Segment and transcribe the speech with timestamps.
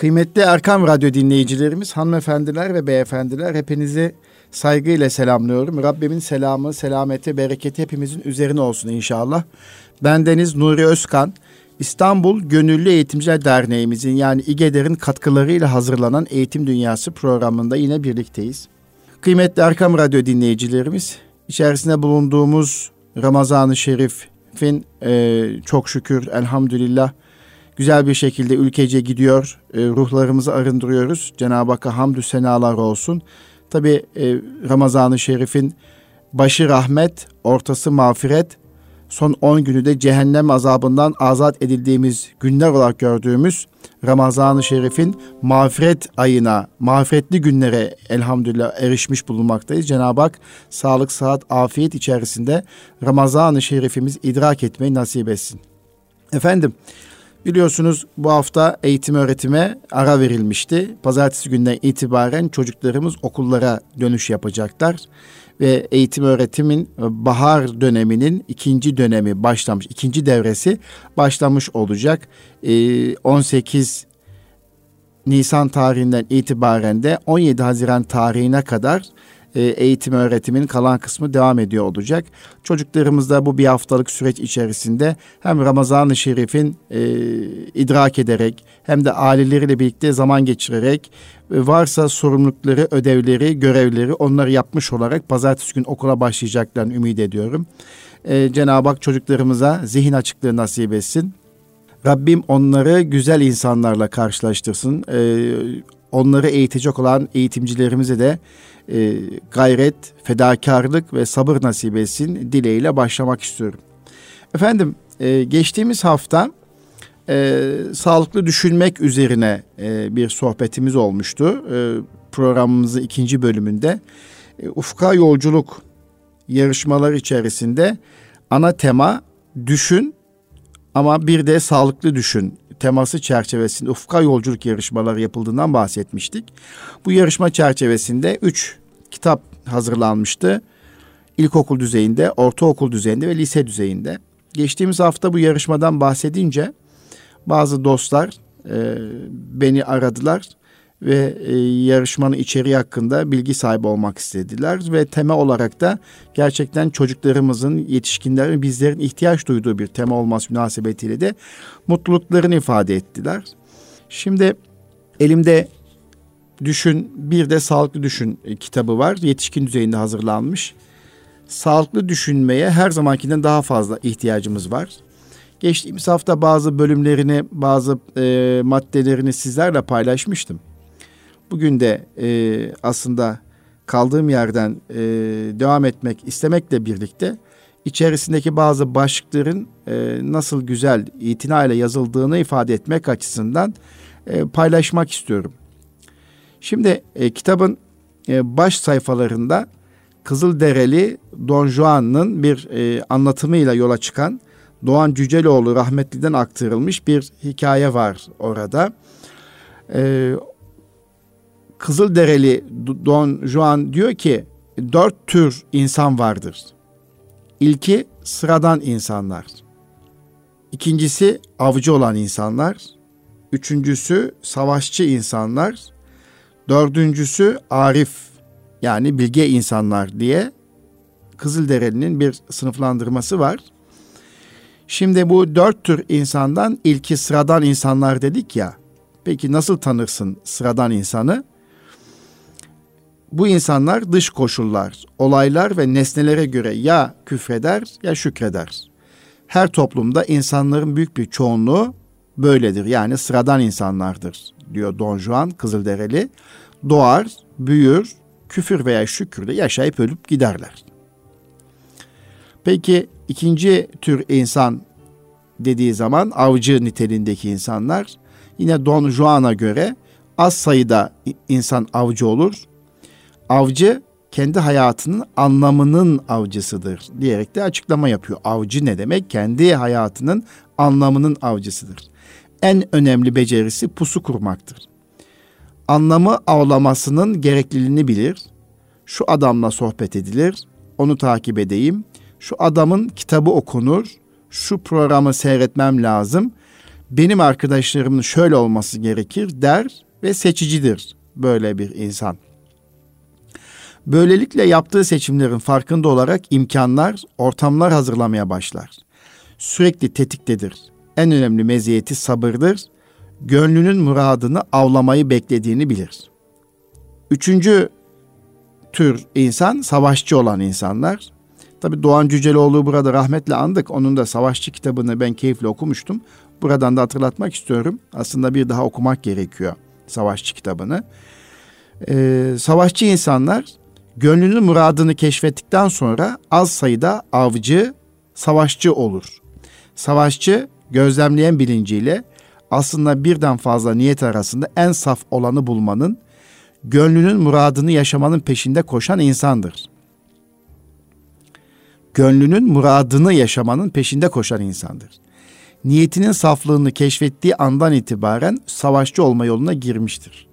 [0.00, 4.14] Kıymetli Erkam Radyo dinleyicilerimiz, hanımefendiler ve beyefendiler hepinizi
[4.50, 5.82] saygıyla selamlıyorum.
[5.82, 9.42] Rabbimin selamı, selameti, bereketi hepimizin üzerine olsun inşallah.
[10.02, 11.32] Ben Deniz Nuri Özkan.
[11.78, 18.68] İstanbul Gönüllü Eğitimciler Derneğimizin yani İGEDER'in katkılarıyla hazırlanan Eğitim Dünyası programında yine birlikteyiz.
[19.20, 22.90] Kıymetli Erkam Radyo dinleyicilerimiz, içerisinde bulunduğumuz
[23.22, 27.12] Ramazan-ı Şerif'in e, çok şükür elhamdülillah
[27.76, 29.60] güzel bir şekilde ülkece gidiyor.
[29.74, 31.32] E, ruhlarımızı arındırıyoruz.
[31.36, 33.22] Cenab-ı Hakk'a hamdü senalar olsun.
[33.70, 34.36] Tabi e,
[34.68, 35.74] Ramazan-ı Şerif'in
[36.32, 38.56] başı rahmet, ortası mağfiret,
[39.08, 43.66] son 10 günü de cehennem azabından azat edildiğimiz günler olarak gördüğümüz
[44.06, 49.88] Ramazan-ı Şerif'in mağfiret ayına, mağfiretli günlere elhamdülillah erişmiş bulunmaktayız.
[49.88, 50.38] Cenab-ı Hak
[50.70, 52.64] sağlık, sıhhat, afiyet içerisinde
[53.04, 55.60] Ramazan-ı Şerif'imiz idrak etmeyi nasip etsin.
[56.32, 56.74] Efendim,
[57.46, 60.96] Biliyorsunuz bu hafta eğitim öğretime ara verilmişti.
[61.02, 64.96] Pazartesi günden itibaren çocuklarımız okullara dönüş yapacaklar.
[65.60, 70.78] Ve eğitim öğretimin bahar döneminin ikinci dönemi başlamış, ikinci devresi
[71.16, 72.28] başlamış olacak.
[73.24, 74.10] 18 ee,
[75.26, 79.02] Nisan tarihinden itibaren de 17 Haziran tarihine kadar
[79.54, 82.24] e, eğitim öğretimin kalan kısmı devam ediyor olacak.
[82.62, 87.00] Çocuklarımız da bu bir haftalık süreç içerisinde hem Ramazan-ı Şerif'in e,
[87.74, 91.12] idrak ederek hem de aileleriyle birlikte zaman geçirerek
[91.54, 97.66] e, varsa sorumlulukları, ödevleri, görevleri onları yapmış olarak pazartesi gün okula başlayacaklarını ümit ediyorum.
[98.24, 101.34] E, Cenab-ı Hak çocuklarımıza zihin açıklığı nasip etsin.
[102.06, 105.04] Rabbim onları güzel insanlarla karşılaştırsın.
[105.12, 105.52] Ee,
[106.12, 108.38] onları eğitecek olan eğitimcilerimize de
[108.92, 109.16] e,
[109.50, 113.80] gayret, fedakarlık ve sabır nasip etsin dileğiyle başlamak istiyorum.
[114.54, 116.50] Efendim e, geçtiğimiz hafta
[117.28, 121.64] e, sağlıklı düşünmek üzerine e, bir sohbetimiz olmuştu.
[121.72, 121.76] E,
[122.32, 124.00] programımızın ikinci bölümünde
[124.62, 125.82] e, ufka yolculuk
[126.48, 127.98] yarışmalar içerisinde
[128.50, 129.22] ana tema
[129.66, 130.14] düşün
[130.94, 136.44] ama bir de sağlıklı düşün teması çerçevesinde ufka yolculuk yarışmaları yapıldığından bahsetmiştik.
[137.04, 138.79] Bu yarışma çerçevesinde üç
[139.10, 140.62] kitap hazırlanmıştı.
[141.38, 144.18] İlkokul düzeyinde, ortaokul düzeyinde ve lise düzeyinde.
[144.52, 146.72] Geçtiğimiz hafta bu yarışmadan bahsedince
[147.46, 148.30] bazı dostlar
[148.70, 148.96] e,
[149.52, 150.48] beni aradılar
[151.02, 155.98] ve e, yarışmanın içeriği hakkında bilgi sahibi olmak istediler ve tema olarak da
[156.34, 161.34] gerçekten çocuklarımızın, yetişkinlerin, bizlerin ihtiyaç duyduğu bir tema olması münasebetiyle de
[161.86, 163.44] mutluluklarını ifade ettiler.
[164.08, 164.54] Şimdi
[165.20, 165.68] elimde
[166.64, 169.16] Düşün bir de Sağlıklı Düşün e, kitabı var.
[169.22, 170.74] Yetişkin düzeyinde hazırlanmış.
[171.46, 174.90] Sağlıklı düşünmeye her zamankinden daha fazla ihtiyacımız var.
[175.60, 180.60] Geçtiğimiz hafta bazı bölümlerini, bazı e, maddelerini sizlerle paylaşmıştım.
[181.50, 183.38] Bugün de e, aslında
[183.86, 184.96] kaldığım yerden e,
[185.60, 187.36] devam etmek istemekle birlikte
[187.84, 193.74] içerisindeki bazı başlıkların e, nasıl güzel itinayla yazıldığını ifade etmek açısından
[194.26, 195.52] e, paylaşmak istiyorum.
[196.60, 197.78] Şimdi e, kitabın
[198.28, 199.68] e, baş sayfalarında
[200.24, 204.40] Kızıldereli Don Juan'ın bir e, anlatımıyla yola çıkan
[204.86, 208.92] Doğan Cüceloğlu rahmetliden aktarılmış bir hikaye var orada.
[209.94, 210.32] E,
[211.78, 212.64] Kızıldereli
[213.04, 214.44] Don Juan diyor ki
[214.92, 216.64] dört tür insan vardır.
[217.60, 219.46] İlki sıradan insanlar.
[220.72, 222.76] İkincisi avcı olan insanlar.
[223.52, 225.74] Üçüncüsü savaşçı insanlar.
[226.70, 228.10] Dördüncüsü arif
[228.82, 230.52] yani bilge insanlar diye
[231.36, 233.60] Kızılderili'nin bir sınıflandırması var.
[234.88, 238.76] Şimdi bu dört tür insandan ilki sıradan insanlar dedik ya.
[239.24, 241.44] Peki nasıl tanırsın sıradan insanı?
[243.32, 248.90] Bu insanlar dış koşullar, olaylar ve nesnelere göre ya küfreder ya şükreder.
[249.46, 251.94] Her toplumda insanların büyük bir çoğunluğu
[252.42, 252.84] böyledir.
[252.84, 256.28] Yani sıradan insanlardır diyor Don Juan Kızıldereli.
[256.88, 257.26] Doğar,
[257.58, 258.12] büyür,
[258.48, 260.84] küfür veya şükürle yaşayıp ölüp giderler.
[262.64, 264.82] Peki ikinci tür insan
[265.60, 268.06] dediği zaman avcı niteliğindeki insanlar
[268.58, 269.96] yine Don Juan'a göre
[270.38, 271.12] az sayıda
[271.48, 272.54] insan avcı olur.
[273.48, 278.38] Avcı kendi hayatının anlamının avcısıdır diyerek de açıklama yapıyor.
[278.44, 279.30] Avcı ne demek?
[279.30, 280.44] Kendi hayatının
[280.78, 282.09] anlamının avcısıdır
[282.62, 284.78] en önemli becerisi pusu kurmaktır.
[285.88, 288.42] Anlamı avlamasının gerekliliğini bilir.
[289.06, 290.64] Şu adamla sohbet edilir,
[290.98, 292.04] onu takip edeyim.
[292.40, 294.06] Şu adamın kitabı okunur,
[294.50, 296.52] şu programı seyretmem lazım.
[297.10, 302.36] benim arkadaşlarımın şöyle olması gerekir der ve seçicidir böyle bir insan.
[304.06, 308.90] Böylelikle yaptığı seçimlerin farkında olarak imkanlar, ortamlar hazırlamaya başlar.
[309.58, 310.74] Sürekli tetiktedir.
[311.16, 312.84] En önemli meziyeti sabırdır.
[313.40, 316.30] Gönlünün muradını avlamayı beklediğini bilir.
[317.30, 317.88] Üçüncü
[318.92, 321.30] tür insan savaşçı olan insanlar.
[321.80, 323.90] Tabi Doğan Cüceloğlu burada rahmetle andık.
[323.90, 326.20] Onun da savaşçı kitabını ben keyifle okumuştum.
[326.62, 327.98] Buradan da hatırlatmak istiyorum.
[328.12, 329.74] Aslında bir daha okumak gerekiyor
[330.10, 331.04] savaşçı kitabını.
[332.08, 333.64] Ee, savaşçı insanlar
[334.16, 337.94] gönlünün muradını keşfettikten sonra az sayıda avcı,
[338.34, 339.38] savaşçı olur.
[339.94, 342.24] Savaşçı gözlemleyen bilinciyle
[342.70, 346.18] aslında birden fazla niyet arasında en saf olanı bulmanın,
[346.84, 349.90] gönlünün muradını yaşamanın peşinde koşan insandır.
[352.14, 355.10] Gönlünün muradını yaşamanın peşinde koşan insandır.
[355.84, 360.46] Niyetinin saflığını keşfettiği andan itibaren savaşçı olma yoluna girmiştir.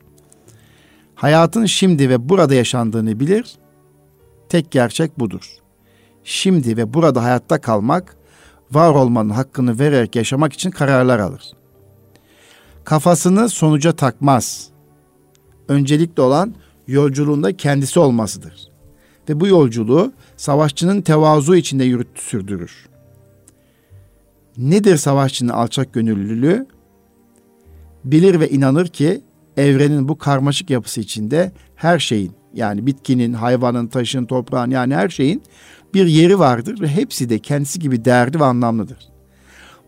[1.16, 3.56] Hayatın şimdi ve burada yaşandığını bilir.
[4.50, 5.58] Tek gerçek budur.
[6.24, 8.17] Şimdi ve burada hayatta kalmak,
[8.72, 11.42] var olmanın hakkını vererek yaşamak için kararlar alır.
[12.84, 14.70] Kafasını sonuca takmaz.
[15.68, 16.56] Öncelikli olan
[16.88, 18.72] yolculuğunda kendisi olmasıdır.
[19.30, 22.88] Ve bu yolculuğu savaşçının tevazu içinde yürüt sürdürür.
[24.58, 26.68] Nedir savaşçının alçak gönüllülüğü?
[28.04, 29.22] Bilir ve inanır ki
[29.58, 35.42] evrenin bu karmaşık yapısı içinde her şeyin yani bitkinin, hayvanın, taşın, toprağın yani her şeyin
[35.94, 38.98] bir yeri vardır ve hepsi de kendisi gibi değerli ve anlamlıdır.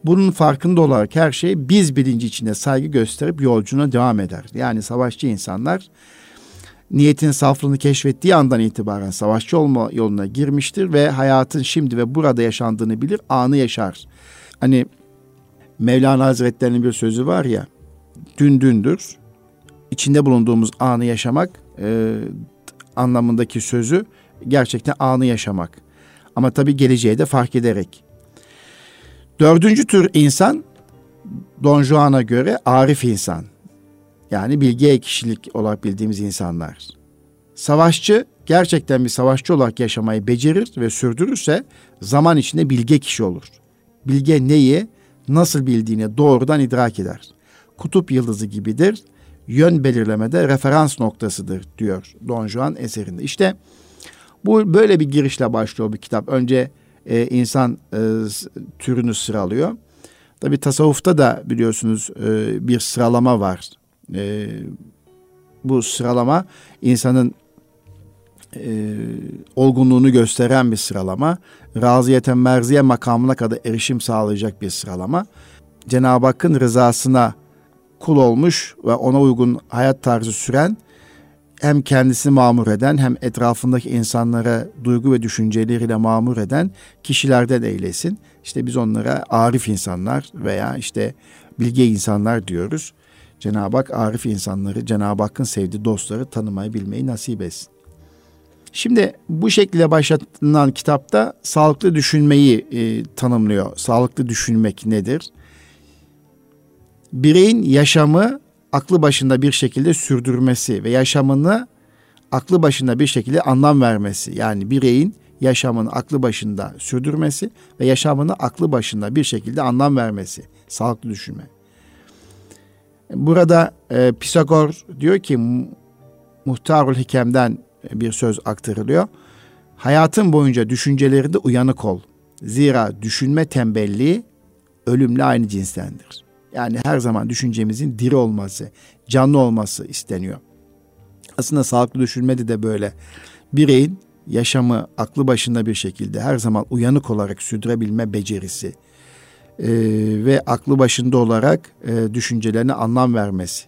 [0.06, 4.46] Bunun farkında olarak her şey biz bilinci içinde saygı gösterip yolcuna devam eder.
[4.54, 5.88] Yani savaşçı insanlar
[6.92, 13.02] niyetin saflığını keşfettiği andan itibaren savaşçı olma yoluna girmiştir ve hayatın şimdi ve burada yaşandığını
[13.02, 14.06] bilir, anı yaşar.
[14.60, 14.86] Hani
[15.80, 17.68] Mevlana Hazretleri'nin bir sözü var ya,
[18.38, 19.18] dün dündür,
[19.92, 21.50] içinde bulunduğumuz anı yaşamak
[21.82, 22.16] e,
[22.96, 24.06] anlamındaki sözü
[24.48, 25.89] gerçekten anı yaşamak.
[26.40, 28.04] Ama tabii geleceğe de fark ederek.
[29.40, 30.64] Dördüncü tür insan
[31.64, 33.46] Don Juan'a göre arif insan.
[34.32, 36.88] Yani bilge kişilik olarak bildiğimiz insanlar.
[37.56, 41.64] Savaşçı gerçekten bir savaşçı olarak yaşamayı becerir ve sürdürürse
[42.02, 43.48] zaman içinde bilge kişi olur.
[44.08, 44.88] Bilge neyi,
[45.28, 47.22] nasıl bildiğini doğrudan idrak eder.
[47.78, 49.04] Kutup yıldızı gibidir
[49.48, 53.24] yön belirlemede referans noktasıdır diyor Don Juan eserinde.
[53.24, 53.56] İşte
[54.46, 56.30] böyle bir girişle başlıyor bir kitap.
[56.30, 56.72] Önce
[57.06, 58.00] e, insan e,
[58.80, 59.72] türünü sıralıyor.
[60.40, 63.70] Tabi tasavvufta da biliyorsunuz e, bir sıralama var.
[64.16, 64.48] E,
[65.64, 66.46] bu sıralama
[66.82, 67.34] insanın
[68.56, 68.96] e,
[69.56, 71.38] olgunluğunu gösteren bir sıralama.
[71.82, 75.26] Raziyeten merziye makamına kadar erişim sağlayacak bir sıralama.
[75.88, 77.34] Cenab-ı Hakk'ın rızasına
[78.00, 80.78] kul olmuş ve ona uygun hayat tarzı süren
[81.60, 86.72] hem kendisini mamur eden hem etrafındaki insanlara duygu ve düşünceleriyle mamur eden
[87.04, 88.20] kişilerden eylesin.
[88.44, 91.14] İşte biz onlara arif insanlar veya işte
[91.60, 92.94] bilge insanlar diyoruz.
[93.40, 97.68] Cenab-ı Hak arif insanları, Cenab-ı Hakk'ın sevdiği dostları tanımayı bilmeyi nasip etsin.
[98.72, 103.78] Şimdi bu şekilde başlatılan kitapta sağlıklı düşünmeyi e, tanımlıyor.
[103.78, 105.32] Sağlıklı düşünmek nedir?
[107.14, 108.40] bireyin yaşamı
[108.72, 111.68] aklı başında bir şekilde sürdürmesi ve yaşamını
[112.32, 114.38] aklı başında bir şekilde anlam vermesi.
[114.38, 117.50] Yani bireyin yaşamını aklı başında sürdürmesi
[117.80, 120.44] ve yaşamını aklı başında bir şekilde anlam vermesi.
[120.68, 121.44] Sağlıklı düşünme.
[123.14, 125.38] Burada e, Pisagor diyor ki
[126.46, 127.58] Muhtarul Hikem'den
[127.94, 129.08] bir söz aktarılıyor.
[129.76, 132.02] Hayatın boyunca düşüncelerinde uyanık ol.
[132.42, 134.24] Zira düşünme tembelliği
[134.88, 136.29] ölümle aynı cinstendir.
[136.54, 138.72] Yani her zaman düşüncemizin diri olması,
[139.08, 140.40] canlı olması isteniyor.
[141.38, 142.94] Aslında sağlıklı düşünmede de böyle.
[143.54, 148.68] Bireyin yaşamı aklı başında bir şekilde her zaman uyanık olarak sürdürebilme becerisi
[149.60, 149.68] e,
[150.26, 153.66] ve aklı başında olarak e, düşüncelerine anlam vermesi.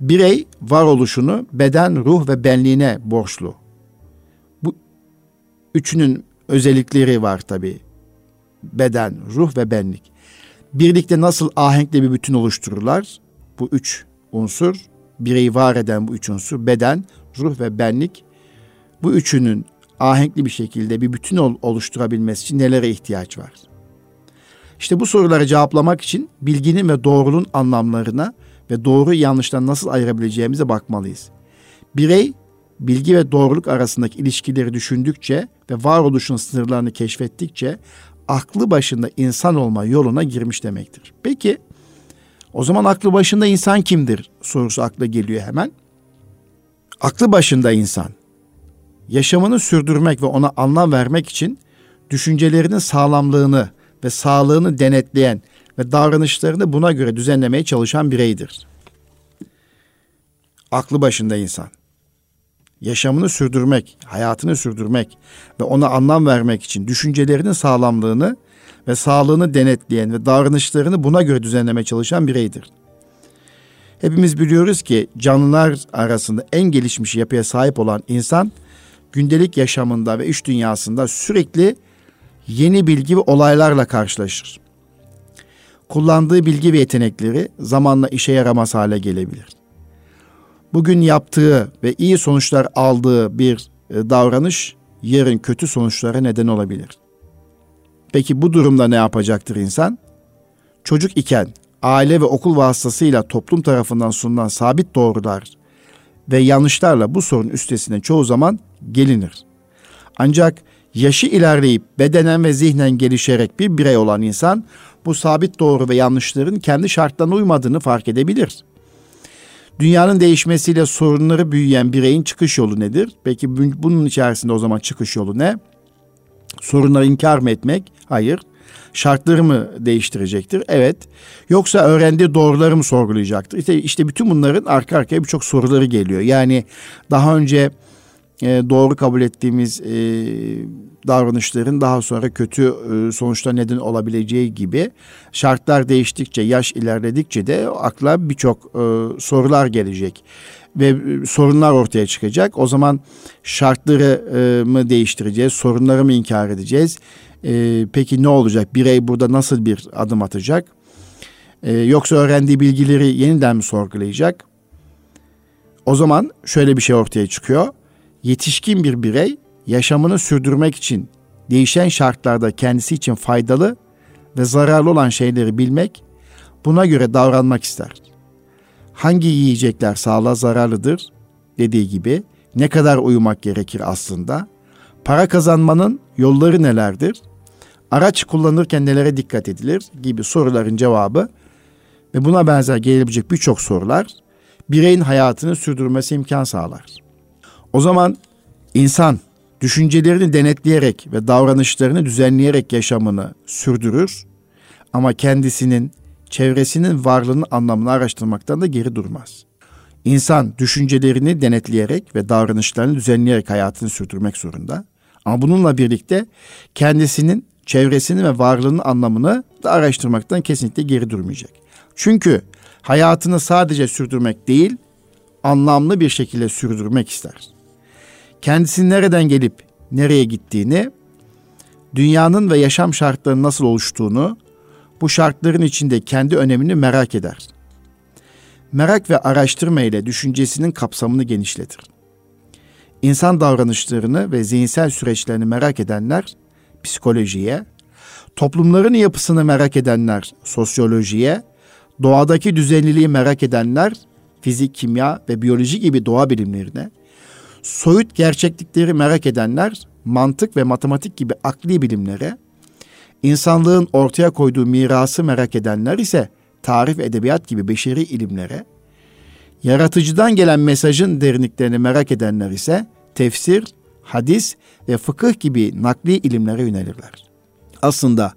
[0.00, 3.54] Birey varoluşunu beden, ruh ve benliğine borçlu.
[4.62, 4.76] Bu
[5.74, 7.80] üçünün özellikleri var tabi.
[8.62, 10.15] Beden, ruh ve benlik
[10.74, 13.20] birlikte nasıl ahenkli bir bütün oluştururlar?
[13.58, 14.76] Bu üç unsur,
[15.20, 17.04] bireyi var eden bu üç unsur, beden,
[17.38, 18.24] ruh ve benlik.
[19.02, 19.66] Bu üçünün
[20.00, 23.52] ahenkli bir şekilde bir bütün oluşturabilmesi için nelere ihtiyaç var?
[24.78, 28.34] İşte bu soruları cevaplamak için bilginin ve doğruluğun anlamlarına
[28.70, 31.30] ve doğru yanlıştan nasıl ayırabileceğimize bakmalıyız.
[31.96, 32.32] Birey
[32.80, 37.78] bilgi ve doğruluk arasındaki ilişkileri düşündükçe ve varoluşun sınırlarını keşfettikçe
[38.28, 41.12] aklı başında insan olma yoluna girmiş demektir.
[41.22, 41.58] Peki
[42.52, 45.72] o zaman aklı başında insan kimdir sorusu akla geliyor hemen.
[47.00, 48.08] Aklı başında insan
[49.08, 51.58] yaşamını sürdürmek ve ona anlam vermek için
[52.10, 53.70] düşüncelerinin sağlamlığını
[54.04, 55.42] ve sağlığını denetleyen
[55.78, 58.66] ve davranışlarını buna göre düzenlemeye çalışan bireydir.
[60.70, 61.68] Aklı başında insan.
[62.80, 65.18] Yaşamını sürdürmek, hayatını sürdürmek
[65.60, 68.36] ve ona anlam vermek için düşüncelerinin sağlamlığını
[68.88, 72.70] ve sağlığını denetleyen ve davranışlarını buna göre düzenlemeye çalışan bireydir.
[74.00, 78.52] Hepimiz biliyoruz ki canlılar arasında en gelişmiş yapıya sahip olan insan
[79.12, 81.76] gündelik yaşamında ve iş dünyasında sürekli
[82.46, 84.60] yeni bilgi ve olaylarla karşılaşır.
[85.88, 89.46] Kullandığı bilgi ve yetenekleri zamanla işe yaramaz hale gelebilir.
[90.74, 96.88] Bugün yaptığı ve iyi sonuçlar aldığı bir e, davranış yarın kötü sonuçlara neden olabilir.
[98.12, 99.98] Peki bu durumda ne yapacaktır insan?
[100.84, 101.48] Çocuk iken
[101.82, 105.44] aile ve okul vasıtasıyla toplum tarafından sunulan sabit doğrular
[106.32, 108.58] ve yanlışlarla bu sorun üstesinden çoğu zaman
[108.92, 109.44] gelinir.
[110.18, 110.62] Ancak
[110.94, 114.64] yaşı ilerleyip bedenen ve zihnen gelişerek bir birey olan insan
[115.06, 118.64] bu sabit doğru ve yanlışların kendi şartlarına uymadığını fark edebilir.
[119.80, 123.12] Dünyanın değişmesiyle sorunları büyüyen bireyin çıkış yolu nedir?
[123.24, 125.54] Peki bunun içerisinde o zaman çıkış yolu ne?
[126.60, 127.92] Sorunları inkar mı etmek?
[128.08, 128.40] Hayır.
[128.92, 130.62] Şartları mı değiştirecektir?
[130.68, 130.96] Evet.
[131.48, 133.58] Yoksa öğrendiği doğruları mı sorgulayacaktır?
[133.58, 136.20] İşte, işte bütün bunların arka arkaya birçok soruları geliyor.
[136.20, 136.64] Yani
[137.10, 137.70] daha önce
[138.42, 139.94] e, doğru kabul ettiğimiz e,
[141.06, 144.90] davranışların daha sonra kötü e, sonuçta neden olabileceği gibi
[145.32, 148.80] şartlar değiştikçe, yaş ilerledikçe de akla birçok e,
[149.20, 150.24] sorular gelecek
[150.76, 152.58] ve e, sorunlar ortaya çıkacak.
[152.58, 153.00] O zaman
[153.42, 156.98] şartları e, mı değiştireceğiz, sorunları mı inkar edeceğiz?
[157.44, 158.74] E, peki ne olacak?
[158.74, 160.68] Birey burada nasıl bir adım atacak?
[161.62, 164.44] E, yoksa öğrendiği bilgileri yeniden mi sorgulayacak?
[165.86, 167.68] O zaman şöyle bir şey ortaya çıkıyor.
[168.26, 171.08] Yetişkin bir birey yaşamını sürdürmek için
[171.50, 173.76] değişen şartlarda kendisi için faydalı
[174.38, 176.04] ve zararlı olan şeyleri bilmek,
[176.64, 177.90] buna göre davranmak ister.
[178.92, 181.08] Hangi yiyecekler sağlığa zararlıdır
[181.58, 182.22] dediği gibi
[182.54, 184.48] ne kadar uyumak gerekir aslında?
[185.04, 187.22] Para kazanmanın yolları nelerdir?
[187.90, 191.28] Araç kullanırken nelere dikkat edilir gibi soruların cevabı
[192.14, 194.06] ve buna benzer gelebilecek birçok sorular
[194.70, 197.05] bireyin hayatını sürdürmesi imkan sağlar.
[197.76, 198.16] O zaman
[198.74, 199.20] insan
[199.60, 204.24] düşüncelerini denetleyerek ve davranışlarını düzenleyerek yaşamını sürdürür
[204.92, 205.92] ama kendisinin,
[206.30, 209.44] çevresinin varlığının anlamını araştırmaktan da geri durmaz.
[210.04, 214.84] İnsan düşüncelerini denetleyerek ve davranışlarını düzenleyerek hayatını sürdürmek zorunda.
[215.24, 216.26] Ama bununla birlikte
[216.74, 221.50] kendisinin, çevresinin ve varlığının anlamını da araştırmaktan kesinlikle geri durmayacak.
[221.96, 222.42] Çünkü
[222.82, 224.76] hayatını sadece sürdürmek değil,
[225.42, 227.55] anlamlı bir şekilde sürdürmek ister
[228.42, 229.54] kendisinin nereden gelip
[229.92, 230.90] nereye gittiğini,
[231.94, 234.38] dünyanın ve yaşam şartlarının nasıl oluştuğunu,
[235.00, 237.38] bu şartların içinde kendi önemini merak eder.
[238.72, 241.80] Merak ve araştırma ile düşüncesinin kapsamını genişletir.
[243.02, 246.36] İnsan davranışlarını ve zihinsel süreçlerini merak edenler
[246.82, 247.64] psikolojiye,
[248.36, 251.42] toplumların yapısını merak edenler sosyolojiye,
[252.02, 253.92] doğadaki düzenliliği merak edenler
[254.40, 256.90] fizik, kimya ve biyoloji gibi doğa bilimlerine,
[257.66, 262.36] soyut gerçeklikleri merak edenler mantık ve matematik gibi akli bilimlere,
[263.22, 266.28] insanlığın ortaya koyduğu mirası merak edenler ise
[266.62, 268.64] tarif edebiyat gibi beşeri ilimlere,
[269.62, 273.64] yaratıcıdan gelen mesajın derinliklerini merak edenler ise tefsir,
[274.02, 274.56] hadis
[274.88, 277.26] ve fıkıh gibi nakli ilimlere yönelirler.
[277.82, 278.32] Aslında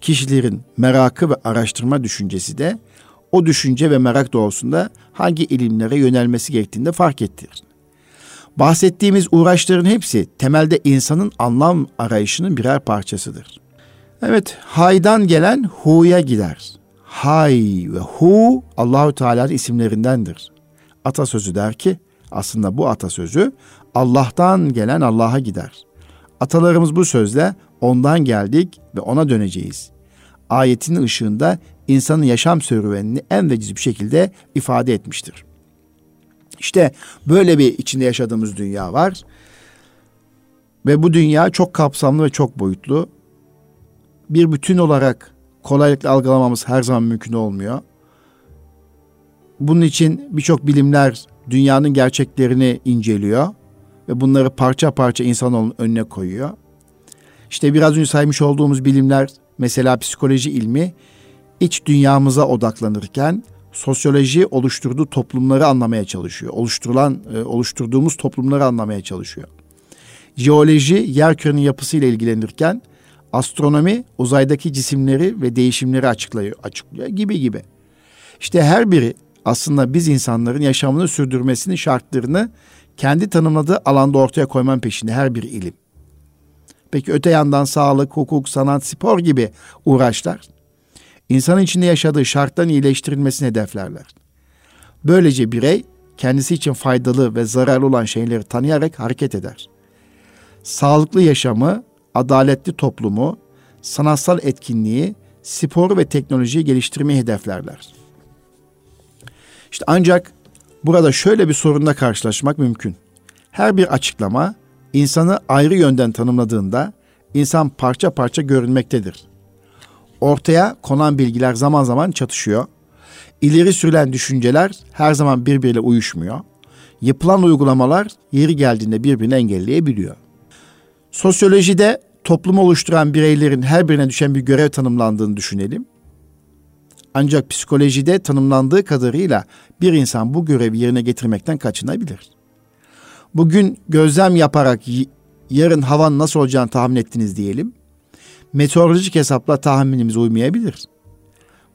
[0.00, 2.78] kişilerin merakı ve araştırma düşüncesi de
[3.32, 7.71] o düşünce ve merak doğrusunda hangi ilimlere yönelmesi gerektiğinde fark ettirir.
[8.56, 13.60] Bahsettiğimiz uğraşların hepsi temelde insanın anlam arayışının birer parçasıdır.
[14.22, 16.72] Evet, haydan gelen hu'ya gider.
[17.04, 20.52] Hay ve hu Allahü Teala'nın isimlerindendir.
[21.04, 21.98] Atasözü der ki
[22.30, 23.52] aslında bu atasözü
[23.94, 25.72] Allah'tan gelen Allah'a gider.
[26.40, 29.90] Atalarımız bu sözle ondan geldik ve ona döneceğiz.
[30.50, 35.44] Ayetinin ışığında insanın yaşam serüvenini en veciz bir şekilde ifade etmiştir.
[36.62, 36.92] İşte
[37.26, 39.22] böyle bir içinde yaşadığımız dünya var.
[40.86, 43.08] Ve bu dünya çok kapsamlı ve çok boyutlu.
[44.30, 47.80] Bir bütün olarak kolaylıkla algılamamız her zaman mümkün olmuyor.
[49.60, 53.48] Bunun için birçok bilimler dünyanın gerçeklerini inceliyor
[54.08, 56.50] ve bunları parça parça insanoğlunun önüne koyuyor.
[57.50, 60.94] İşte biraz önce saymış olduğumuz bilimler mesela psikoloji ilmi
[61.60, 63.42] iç dünyamıza odaklanırken
[63.72, 66.52] sosyoloji oluşturduğu toplumları anlamaya çalışıyor.
[66.52, 69.48] Oluşturulan e, oluşturduğumuz toplumları anlamaya çalışıyor.
[70.36, 72.82] Jeoloji yer kürenin yapısıyla ilgilenirken
[73.32, 77.62] astronomi uzaydaki cisimleri ve değişimleri açıklıyor, açıklıyor gibi gibi.
[78.40, 79.14] İşte her biri
[79.44, 82.50] aslında biz insanların yaşamını sürdürmesinin şartlarını
[82.96, 85.74] kendi tanımladığı alanda ortaya koyman peşinde her bir ilim.
[86.90, 89.50] Peki öte yandan sağlık, hukuk, sanat, spor gibi
[89.84, 90.40] uğraşlar
[91.28, 94.06] insanın içinde yaşadığı şartların iyileştirilmesini hedeflerler.
[95.04, 95.84] Böylece birey
[96.16, 99.68] kendisi için faydalı ve zararlı olan şeyleri tanıyarak hareket eder.
[100.62, 103.38] Sağlıklı yaşamı, adaletli toplumu,
[103.82, 107.94] sanatsal etkinliği, sporu ve teknolojiyi geliştirmeyi hedeflerler.
[109.72, 110.32] İşte ancak
[110.84, 112.96] burada şöyle bir sorunla karşılaşmak mümkün.
[113.50, 114.54] Her bir açıklama
[114.92, 116.92] insanı ayrı yönden tanımladığında
[117.34, 119.24] insan parça parça görünmektedir.
[120.22, 122.66] Ortaya konan bilgiler zaman zaman çatışıyor.
[123.40, 126.40] İleri sürülen düşünceler her zaman birbiriyle uyuşmuyor.
[127.00, 130.16] Yapılan uygulamalar yeri geldiğinde birbirini engelleyebiliyor.
[131.10, 135.86] Sosyolojide toplumu oluşturan bireylerin her birine düşen bir görev tanımlandığını düşünelim.
[137.14, 139.44] Ancak psikolojide tanımlandığı kadarıyla
[139.80, 142.30] bir insan bu görevi yerine getirmekten kaçınabilir.
[143.34, 144.80] Bugün gözlem yaparak
[145.50, 147.72] yarın havanın nasıl olacağını tahmin ettiniz diyelim.
[148.52, 150.84] Meteorolojik hesapla tahminimiz uymayabilir.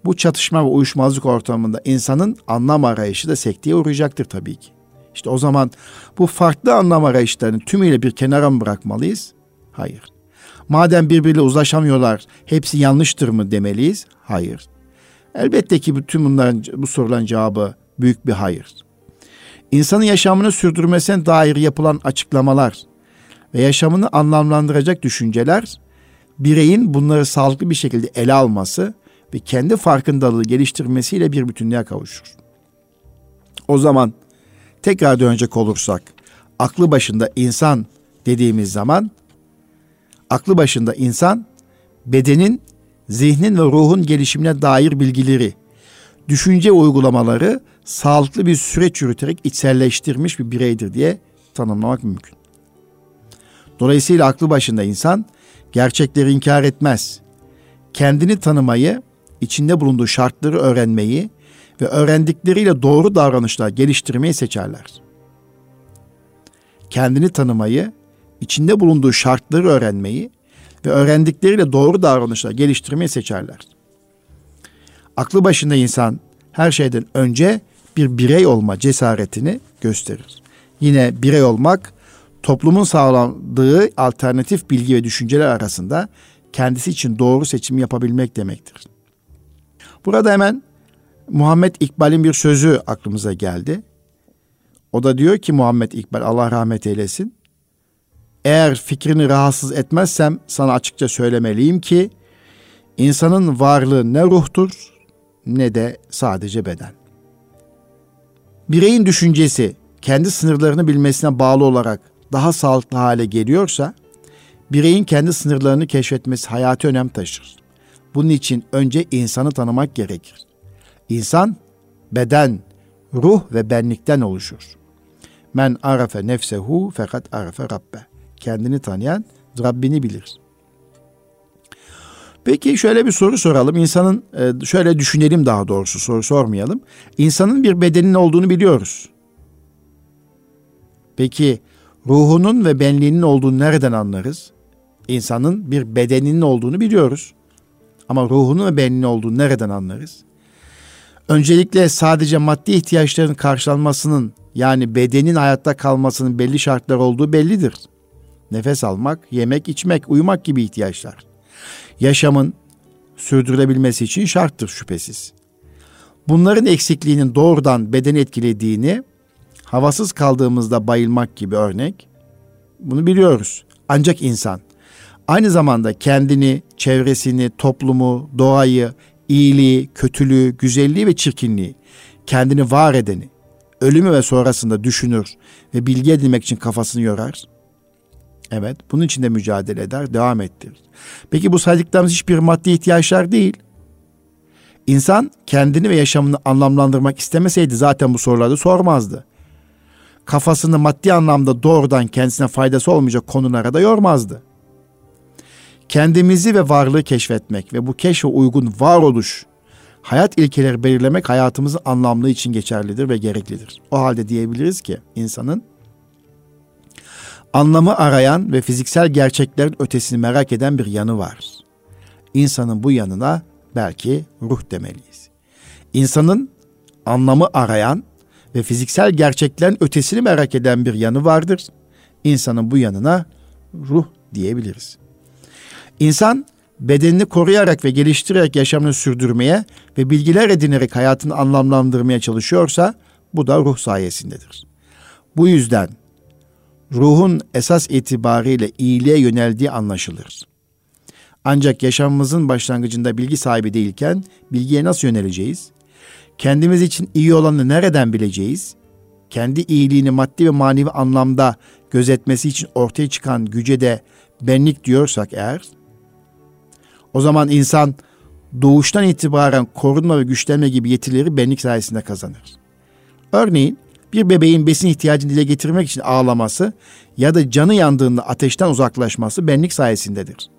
[0.05, 4.67] Bu çatışma ve uyuşmazlık ortamında insanın anlam arayışı da sekteye uğrayacaktır tabii ki.
[5.15, 5.71] İşte o zaman
[6.17, 9.33] bu farklı anlam arayışlarını tümüyle bir kenara mı bırakmalıyız?
[9.71, 10.01] Hayır.
[10.69, 14.05] Madem birbiriyle uzlaşamıyorlar, hepsi yanlıştır mı demeliyiz?
[14.23, 14.67] Hayır.
[15.35, 18.75] Elbette ki bütün bunların bu soruların cevabı büyük bir hayır.
[19.71, 22.77] İnsanın yaşamını sürdürmesine dair yapılan açıklamalar
[23.53, 25.79] ve yaşamını anlamlandıracak düşünceler
[26.39, 28.93] bireyin bunları sağlıklı bir şekilde ele alması
[29.33, 32.35] ve kendi farkındalığı geliştirmesiyle bir bütünlüğe kavuşur.
[33.67, 34.13] O zaman
[34.81, 36.01] tekrar dönecek olursak
[36.59, 37.85] aklı başında insan
[38.25, 39.11] dediğimiz zaman
[40.29, 41.45] aklı başında insan
[42.05, 42.61] bedenin,
[43.09, 45.53] zihnin ve ruhun gelişimine dair bilgileri,
[46.27, 51.17] düşünce uygulamaları sağlıklı bir süreç yürüterek içselleştirmiş bir bireydir diye
[51.53, 52.37] tanımlamak mümkün.
[53.79, 55.25] Dolayısıyla aklı başında insan
[55.71, 57.21] gerçekleri inkar etmez.
[57.93, 59.01] Kendini tanımayı,
[59.41, 61.29] içinde bulunduğu şartları öğrenmeyi
[61.81, 65.01] ve öğrendikleriyle doğru davranışlar geliştirmeyi seçerler.
[66.89, 67.91] Kendini tanımayı,
[68.41, 70.29] içinde bulunduğu şartları öğrenmeyi
[70.85, 73.59] ve öğrendikleriyle doğru davranışlar geliştirmeyi seçerler.
[75.17, 76.19] Aklı başında insan
[76.51, 77.61] her şeyden önce
[77.97, 80.41] bir birey olma cesaretini gösterir.
[80.81, 81.93] Yine birey olmak
[82.47, 86.09] toplumun sağladığı alternatif bilgi ve düşünceler arasında
[86.53, 88.83] kendisi için doğru seçim yapabilmek demektir.
[90.05, 90.63] Burada hemen
[91.29, 93.83] Muhammed İkbal'in bir sözü aklımıza geldi.
[94.91, 97.35] O da diyor ki Muhammed İkbal Allah rahmet eylesin.
[98.45, 102.09] Eğer fikrini rahatsız etmezsem sana açıkça söylemeliyim ki
[102.97, 104.93] insanın varlığı ne ruhtur
[105.45, 106.91] ne de sadece beden.
[108.69, 113.93] Bireyin düşüncesi kendi sınırlarını bilmesine bağlı olarak daha sağlıklı hale geliyorsa
[114.71, 117.55] bireyin kendi sınırlarını keşfetmesi hayati önem taşır.
[118.15, 120.45] Bunun için önce insanı tanımak gerekir.
[121.09, 121.55] İnsan
[122.11, 122.59] beden,
[123.13, 124.77] ruh ve benlikten oluşur.
[125.53, 128.05] Men arafe nefsehu fakat arafe rabbe.
[128.37, 129.25] Kendini tanıyan
[129.59, 130.39] Rabbini bilir.
[132.43, 133.75] Peki şöyle bir soru soralım.
[133.75, 136.81] İnsanın e, şöyle düşünelim daha doğrusu soru sormayalım.
[137.17, 139.09] İnsanın bir bedenin olduğunu biliyoruz.
[141.17, 141.59] Peki
[142.07, 144.51] ruhunun ve benliğinin olduğunu nereden anlarız?
[145.07, 147.33] İnsanın bir bedeninin olduğunu biliyoruz.
[148.09, 150.23] Ama ruhunun ve benliğinin olduğunu nereden anlarız?
[151.27, 157.73] Öncelikle sadece maddi ihtiyaçların karşılanmasının yani bedenin hayatta kalmasının belli şartlar olduğu bellidir.
[158.51, 161.15] Nefes almak, yemek, içmek, uyumak gibi ihtiyaçlar.
[161.99, 162.53] Yaşamın
[163.17, 165.33] sürdürülebilmesi için şarttır şüphesiz.
[166.27, 169.03] Bunların eksikliğinin doğrudan bedeni etkilediğini
[169.69, 172.09] havasız kaldığımızda bayılmak gibi örnek
[172.79, 173.63] bunu biliyoruz.
[173.89, 174.61] Ancak insan
[175.27, 178.93] aynı zamanda kendini, çevresini, toplumu, doğayı,
[179.29, 181.75] iyiliği, kötülüğü, güzelliği ve çirkinliği,
[182.25, 183.29] kendini var edeni,
[183.81, 185.33] ölümü ve sonrasında düşünür
[185.73, 187.43] ve bilgi edinmek için kafasını yorar.
[188.51, 190.77] Evet, bunun için de mücadele eder, devam ettirir.
[191.31, 193.57] Peki bu saydıklarımız hiçbir maddi ihtiyaçlar değil.
[194.87, 199.26] İnsan kendini ve yaşamını anlamlandırmak istemeseydi zaten bu soruları sormazdı.
[200.27, 204.43] Kafasını maddi anlamda doğrudan kendisine faydası olmayacak konulara da yormazdı.
[205.89, 209.45] Kendimizi ve varlığı keşfetmek ve bu keşfe uygun varoluş,
[210.01, 213.81] hayat ilkeleri belirlemek hayatımızın anlamlı için geçerlidir ve gereklidir.
[213.91, 215.63] O halde diyebiliriz ki insanın
[217.53, 221.37] anlamı arayan ve fiziksel gerçeklerin ötesini merak eden bir yanı var.
[222.33, 223.41] İnsanın bu yanına
[223.75, 225.29] belki ruh demeliyiz.
[225.93, 226.49] İnsanın
[227.05, 228.03] anlamı arayan
[228.57, 231.67] ve fiziksel gerçeklerin ötesini merak eden bir yanı vardır.
[232.23, 233.25] İnsanın bu yanına
[233.73, 234.97] ruh diyebiliriz.
[235.99, 236.45] İnsan
[236.79, 239.65] bedenini koruyarak ve geliştirerek yaşamını sürdürmeye
[239.97, 242.93] ve bilgiler edinerek hayatını anlamlandırmaya çalışıyorsa
[243.33, 244.63] bu da ruh sayesindedir.
[245.35, 245.89] Bu yüzden
[246.91, 250.47] ruhun esas itibariyle iyiliğe yöneldiği anlaşılır.
[251.43, 255.71] Ancak yaşamımızın başlangıcında bilgi sahibi değilken bilgiye nasıl yöneleceğiz?
[256.37, 258.75] Kendimiz için iyi olanı nereden bileceğiz?
[259.29, 261.55] Kendi iyiliğini maddi ve manevi anlamda
[261.91, 264.01] gözetmesi için ortaya çıkan güce de
[264.41, 265.61] benlik diyorsak eğer,
[267.13, 267.95] o zaman insan
[268.61, 272.55] doğuştan itibaren korunma ve güçlenme gibi yetileri benlik sayesinde kazanır.
[273.31, 273.77] Örneğin
[274.13, 276.73] bir bebeğin besin ihtiyacını dile getirmek için ağlaması
[277.17, 280.49] ya da canı yandığında ateşten uzaklaşması benlik sayesindedir.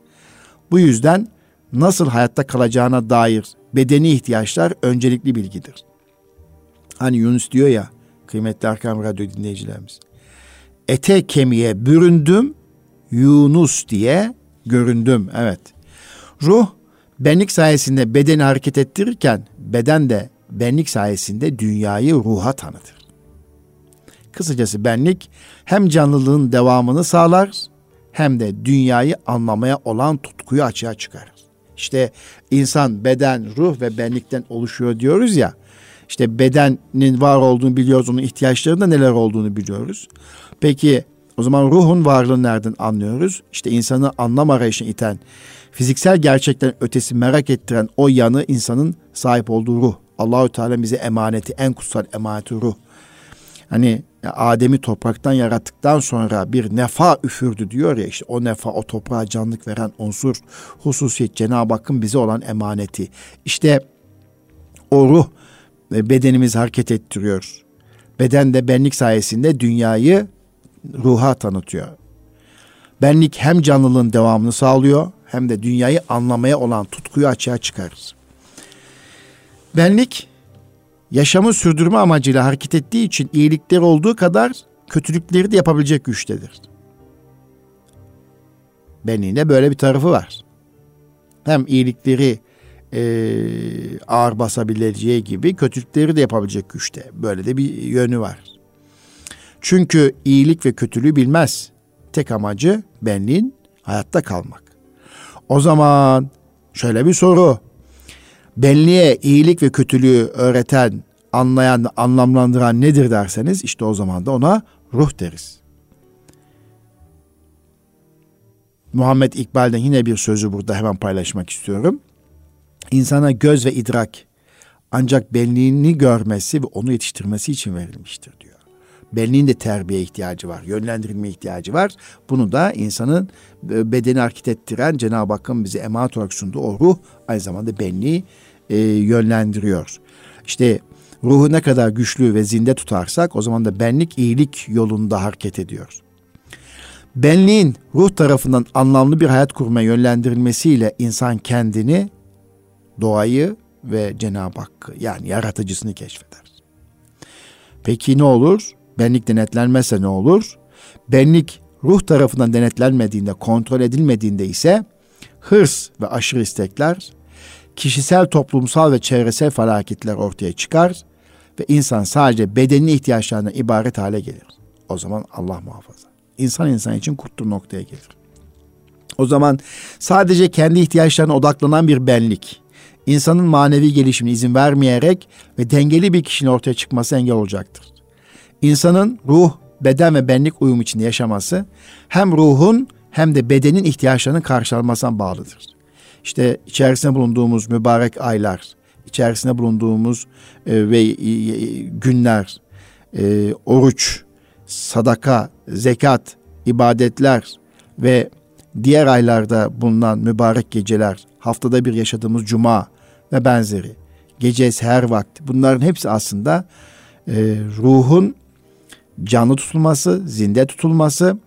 [0.70, 1.28] Bu yüzden
[1.72, 5.84] nasıl hayatta kalacağına dair bedeni ihtiyaçlar öncelikli bilgidir.
[6.98, 7.90] Hani Yunus diyor ya
[8.26, 10.00] kıymetli Arkam Radyo dinleyicilerimiz.
[10.88, 12.54] Ete kemiğe büründüm
[13.10, 14.34] Yunus diye
[14.66, 15.30] göründüm.
[15.36, 15.60] Evet.
[16.42, 16.66] Ruh
[17.18, 22.98] benlik sayesinde bedeni hareket ettirirken beden de benlik sayesinde dünyayı ruha tanıtır.
[24.32, 25.30] Kısacası benlik
[25.64, 27.50] hem canlılığın devamını sağlar
[28.12, 31.37] hem de dünyayı anlamaya olan tutkuyu açığa çıkarır.
[31.78, 32.12] İşte
[32.50, 35.54] insan beden, ruh ve benlikten oluşuyor diyoruz ya.
[36.08, 40.08] İşte bedenin var olduğunu biliyoruz, onun ihtiyaçlarında neler olduğunu biliyoruz.
[40.60, 41.04] Peki
[41.36, 43.42] o zaman ruhun varlığını nereden anlıyoruz?
[43.52, 45.18] İşte insanı anlam arayışına iten,
[45.72, 49.94] fiziksel gerçekten ötesi merak ettiren o yanı insanın sahip olduğu ruh.
[50.18, 52.74] Allahü Teala bize emaneti, en kutsal emaneti ruh.
[53.70, 59.26] Hani Adem'i topraktan yarattıktan sonra bir nefa üfürdü diyor ya işte o nefa o toprağa
[59.26, 60.36] canlık veren unsur
[60.82, 63.08] hususiyet Cenab-ı Hakk'ın bize olan emaneti.
[63.44, 63.80] İşte
[64.90, 65.26] o ruh
[65.92, 67.62] bedenimiz hareket ettiriyor.
[68.20, 70.26] Beden de benlik sayesinde dünyayı
[71.04, 71.88] ruha tanıtıyor.
[73.02, 78.14] Benlik hem canlılığın devamını sağlıyor hem de dünyayı anlamaya olan tutkuyu açığa çıkarır.
[79.76, 80.27] Benlik
[81.10, 84.52] yaşamı sürdürme amacıyla hareket ettiği için iyilikleri olduğu kadar
[84.90, 86.60] kötülükleri de yapabilecek güçtedir.
[89.04, 90.40] Benliğinde böyle bir tarafı var.
[91.44, 92.38] Hem iyilikleri
[92.92, 93.00] e,
[94.08, 97.10] ağır basabileceği gibi kötülükleri de yapabilecek güçte.
[97.12, 98.38] Böyle de bir yönü var.
[99.60, 101.70] Çünkü iyilik ve kötülüğü bilmez.
[102.12, 104.62] Tek amacı benliğin hayatta kalmak.
[105.48, 106.30] O zaman
[106.72, 107.58] şöyle bir soru
[108.58, 114.62] benliğe iyilik ve kötülüğü öğreten, anlayan, anlamlandıran nedir derseniz işte o zaman da ona
[114.94, 115.60] ruh deriz.
[118.92, 122.00] Muhammed İkbal'den yine bir sözü burada hemen paylaşmak istiyorum.
[122.90, 124.10] İnsana göz ve idrak
[124.92, 128.58] ancak benliğini görmesi ve onu yetiştirmesi için verilmiştir diyor.
[129.12, 131.92] Benliğin de terbiye ihtiyacı var, yönlendirilme ihtiyacı var.
[132.30, 133.28] Bunu da insanın
[133.70, 136.96] e, bedeni hareket ettiren Cenab-ı Hakk'ın bize emanet olarak sunduğu o ruh
[137.28, 138.24] aynı zamanda benliği
[138.70, 139.96] e, yönlendiriyor.
[140.46, 140.80] İşte
[141.24, 146.02] ruhu ne kadar güçlü ve zinde tutarsak o zaman da benlik iyilik yolunda hareket ediyor.
[147.16, 152.08] Benliğin ruh tarafından anlamlı bir hayat kurmaya yönlendirilmesiyle insan kendini,
[153.00, 156.42] doğayı ve Cenab-ı Hakk'ı yani yaratıcısını keşfeder.
[157.84, 158.70] Peki ne olur?
[158.98, 160.58] Benlik denetlenmezse ne olur?
[161.08, 164.84] Benlik ruh tarafından denetlenmediğinde, kontrol edilmediğinde ise
[165.40, 167.12] hırs ve aşırı istekler
[167.78, 171.02] kişisel, toplumsal ve çevresel felaketler ortaya çıkar
[171.60, 174.46] ve insan sadece bedenli ihtiyaçlarına ibaret hale gelir.
[174.88, 176.08] O zaman Allah muhafaza.
[176.38, 178.08] İnsan insan için kurtlu noktaya gelir.
[179.18, 179.58] O zaman
[179.98, 182.60] sadece kendi ihtiyaçlarına odaklanan bir benlik,
[183.06, 187.84] insanın manevi gelişimine izin vermeyerek ve dengeli bir kişinin ortaya çıkması engel olacaktır.
[188.62, 191.66] İnsanın ruh, beden ve benlik uyum içinde yaşaması
[192.08, 195.77] hem ruhun hem de bedenin ihtiyaçlarının karşılanmasına bağlıdır
[196.28, 198.72] işte içerisinde bulunduğumuz mübarek aylar,
[199.06, 200.26] içerisinde bulunduğumuz
[200.66, 201.14] e, ve e,
[201.82, 202.56] günler,
[203.18, 204.22] e, oruç,
[204.66, 206.36] sadaka, zekat,
[206.66, 207.52] ibadetler
[207.98, 208.30] ve
[208.82, 212.88] diğer aylarda bulunan mübarek geceler, haftada bir yaşadığımız cuma
[213.32, 213.96] ve benzeri,
[214.38, 216.64] gece her vakti bunların hepsi aslında
[217.28, 217.32] e,
[217.78, 218.34] ruhun
[219.24, 221.38] canlı tutulması, zinde tutulması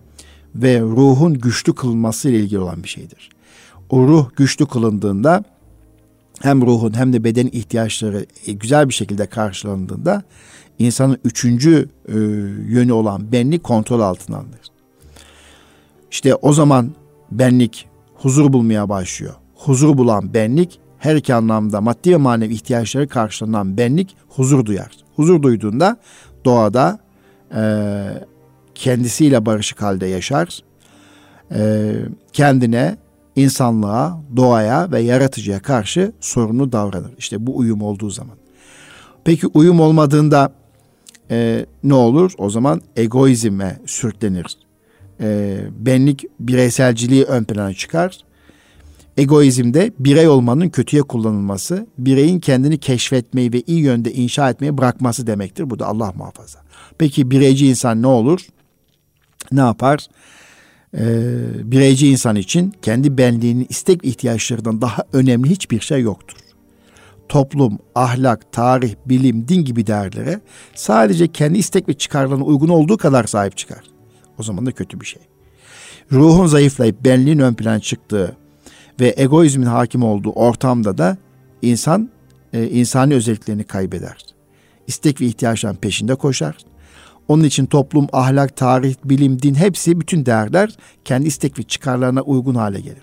[0.54, 3.32] ve ruhun güçlü kılınması ile ilgili olan bir şeydir.
[3.92, 5.44] O ruh güçlü kılındığında
[6.40, 10.22] hem ruhun hem de beden ihtiyaçları e, güzel bir şekilde karşılandığında
[10.78, 12.12] insanın üçüncü e,
[12.68, 14.60] yönü olan benlik kontrol altına alınır.
[16.10, 16.90] İşte o zaman
[17.30, 19.34] benlik huzur bulmaya başlıyor.
[19.54, 24.90] Huzur bulan benlik her iki anlamda maddi ve manevi ihtiyaçları karşılanan benlik huzur duyar.
[25.16, 25.96] Huzur duyduğunda
[26.44, 26.98] doğada
[27.54, 27.62] e,
[28.74, 30.58] kendisiyle barışık halde yaşar.
[31.54, 31.92] E,
[32.32, 32.96] kendine,
[33.36, 37.10] insanlığa, doğaya ve yaratıcıya karşı sorumlu davranır.
[37.18, 38.36] İşte bu uyum olduğu zaman.
[39.24, 40.52] Peki uyum olmadığında
[41.30, 42.32] e, ne olur?
[42.38, 44.56] O zaman egoizme sürüklenir.
[45.20, 48.18] E, benlik bireyselciliği ön plana çıkar.
[49.16, 55.70] Egoizmde birey olmanın kötüye kullanılması, bireyin kendini keşfetmeyi ve iyi yönde inşa etmeyi bırakması demektir.
[55.70, 56.58] Bu da Allah muhafaza.
[56.98, 58.46] Peki bireyci insan ne olur?
[59.52, 60.06] Ne yapar?
[60.98, 61.02] Ee,
[61.64, 66.42] bireyci insan için kendi benliğinin istek ihtiyaçlarından daha önemli hiçbir şey yoktur
[67.32, 70.40] toplum, ahlak, tarih, bilim, din gibi değerlere
[70.74, 73.82] sadece kendi istek ve çıkarlarına uygun olduğu kadar sahip çıkar.
[74.38, 75.22] O zaman da kötü bir şey.
[76.12, 78.36] Ruhun zayıflayıp benliğin ön plana çıktığı
[79.00, 81.16] ve egoizmin hakim olduğu ortamda da
[81.62, 82.10] insan
[82.52, 84.16] e, insani özelliklerini kaybeder.
[84.86, 86.56] İstek ve ihtiyaçların peşinde koşar.
[87.28, 92.54] Onun için toplum, ahlak, tarih, bilim, din hepsi bütün değerler kendi istek ve çıkarlarına uygun
[92.54, 93.02] hale gelir.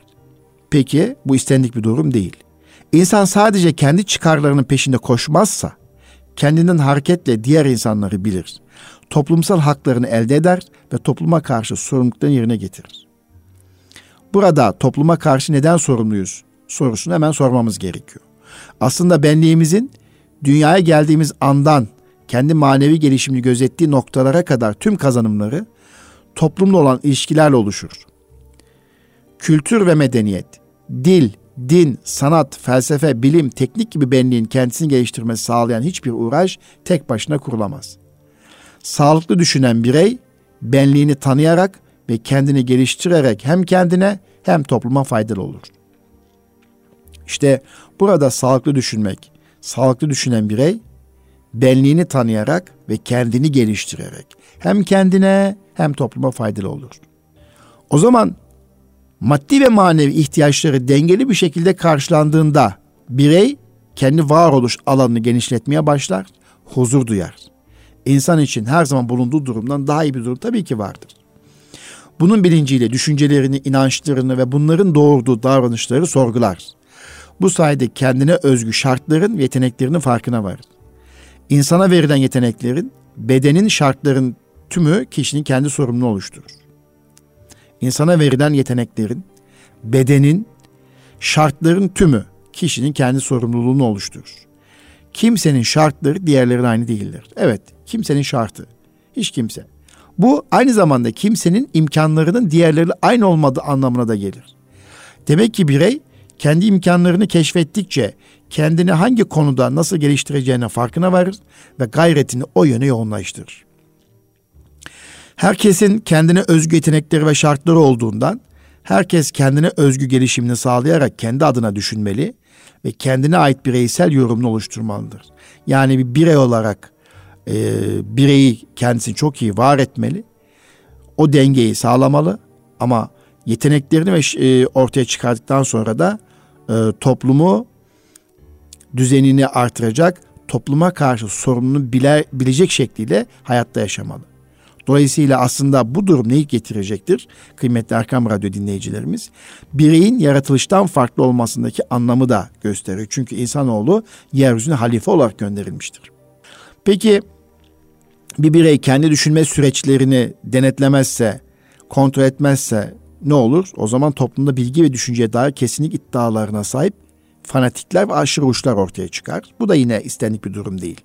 [0.69, 2.36] Peki bu istendik bir durum değil.
[2.91, 5.73] İnsan sadece kendi çıkarlarının peşinde koşmazsa
[6.36, 8.62] kendinden hareketle diğer insanları bilir.
[9.10, 10.62] Toplumsal haklarını elde eder
[10.93, 13.08] ve topluma karşı sorumluluklarını yerine getirir.
[14.34, 18.25] Burada topluma karşı neden sorumluyuz sorusunu hemen sormamız gerekiyor.
[18.82, 19.91] Aslında benliğimizin
[20.43, 21.88] dünyaya geldiğimiz andan
[22.30, 25.65] kendi manevi gelişimini gözettiği noktalara kadar tüm kazanımları
[26.36, 27.92] toplumla olan ilişkilerle oluşur.
[29.39, 30.46] Kültür ve medeniyet,
[30.92, 31.30] dil,
[31.70, 37.98] din, sanat, felsefe, bilim, teknik gibi benliğin kendisini geliştirmesi sağlayan hiçbir uğraş tek başına kurulamaz.
[38.84, 40.18] Sağlıklı düşünen birey
[40.62, 45.62] benliğini tanıyarak ve kendini geliştirerek hem kendine hem topluma faydalı olur.
[47.28, 47.62] İşte
[48.00, 50.80] burada sağlıklı düşünmek, sağlıklı düşünen birey
[51.53, 54.27] benliğini tanıyarak ve kendini geliştirerek
[54.59, 56.91] hem kendine hem topluma faydalı olur.
[57.89, 58.35] O zaman
[59.19, 62.73] maddi ve manevi ihtiyaçları dengeli bir şekilde karşılandığında
[63.09, 63.57] birey
[63.95, 66.25] kendi varoluş alanını genişletmeye başlar,
[66.65, 67.35] huzur duyar.
[68.05, 71.15] İnsan için her zaman bulunduğu durumdan daha iyi bir durum tabii ki vardır.
[72.19, 76.67] Bunun bilinciyle düşüncelerini, inançlarını ve bunların doğurduğu davranışları sorgular.
[77.41, 80.65] Bu sayede kendine özgü şartların ve yeteneklerinin farkına varır.
[81.49, 84.35] İnsana verilen yeteneklerin, bedenin şartların
[84.69, 86.59] tümü kişinin kendi sorumluluğu oluşturur
[87.81, 89.23] insana verilen yeteneklerin,
[89.83, 90.47] bedenin,
[91.19, 94.35] şartların tümü kişinin kendi sorumluluğunu oluşturur.
[95.13, 97.23] Kimsenin şartları diğerlerine aynı değildir.
[97.38, 98.67] Evet, kimsenin şartı.
[99.15, 99.65] Hiç kimse.
[100.17, 104.55] Bu aynı zamanda kimsenin imkanlarının diğerleriyle aynı olmadığı anlamına da gelir.
[105.27, 105.99] Demek ki birey
[106.39, 108.13] kendi imkanlarını keşfettikçe
[108.49, 111.36] kendini hangi konuda nasıl geliştireceğine farkına varır
[111.80, 113.65] ve gayretini o yöne yoğunlaştırır.
[115.36, 118.41] Herkesin kendine özgü yetenekleri ve şartları olduğundan
[118.84, 122.34] herkes kendine özgü gelişimini sağlayarak kendi adına düşünmeli
[122.86, 125.21] ve kendine ait bireysel yorumunu oluşturmalıdır.
[125.67, 126.91] Yani bir birey olarak
[127.47, 127.54] e,
[128.17, 130.23] bireyi kendisini çok iyi var etmeli.
[131.17, 132.39] O dengeyi sağlamalı
[132.80, 133.10] ama
[133.45, 136.19] yeteneklerini ve e, ortaya çıkardıktan sonra da
[136.69, 137.65] e, toplumu
[138.97, 144.21] düzenini artıracak, topluma karşı sorumluluğunu bile, bilecek şekliyle hayatta yaşamalı.
[144.88, 147.27] Dolayısıyla aslında bu durum neyi getirecektir?
[147.55, 149.29] Kıymetli Erkam Radyo dinleyicilerimiz.
[149.73, 153.08] Bireyin yaratılıştan farklı olmasındaki anlamı da gösterir.
[153.10, 154.03] Çünkü insanoğlu
[154.34, 156.01] yeryüzüne halife olarak gönderilmiştir.
[156.86, 157.21] Peki
[158.39, 161.41] bir birey kendi düşünme süreçlerini denetlemezse,
[161.89, 162.93] kontrol etmezse
[163.25, 163.67] ne olur?
[163.77, 166.93] O zaman toplumda bilgi ve düşünceye dair kesinlik iddialarına sahip
[167.43, 169.43] fanatikler ve aşırı uçlar ortaya çıkar.
[169.60, 171.01] Bu da yine istenlik bir durum değil.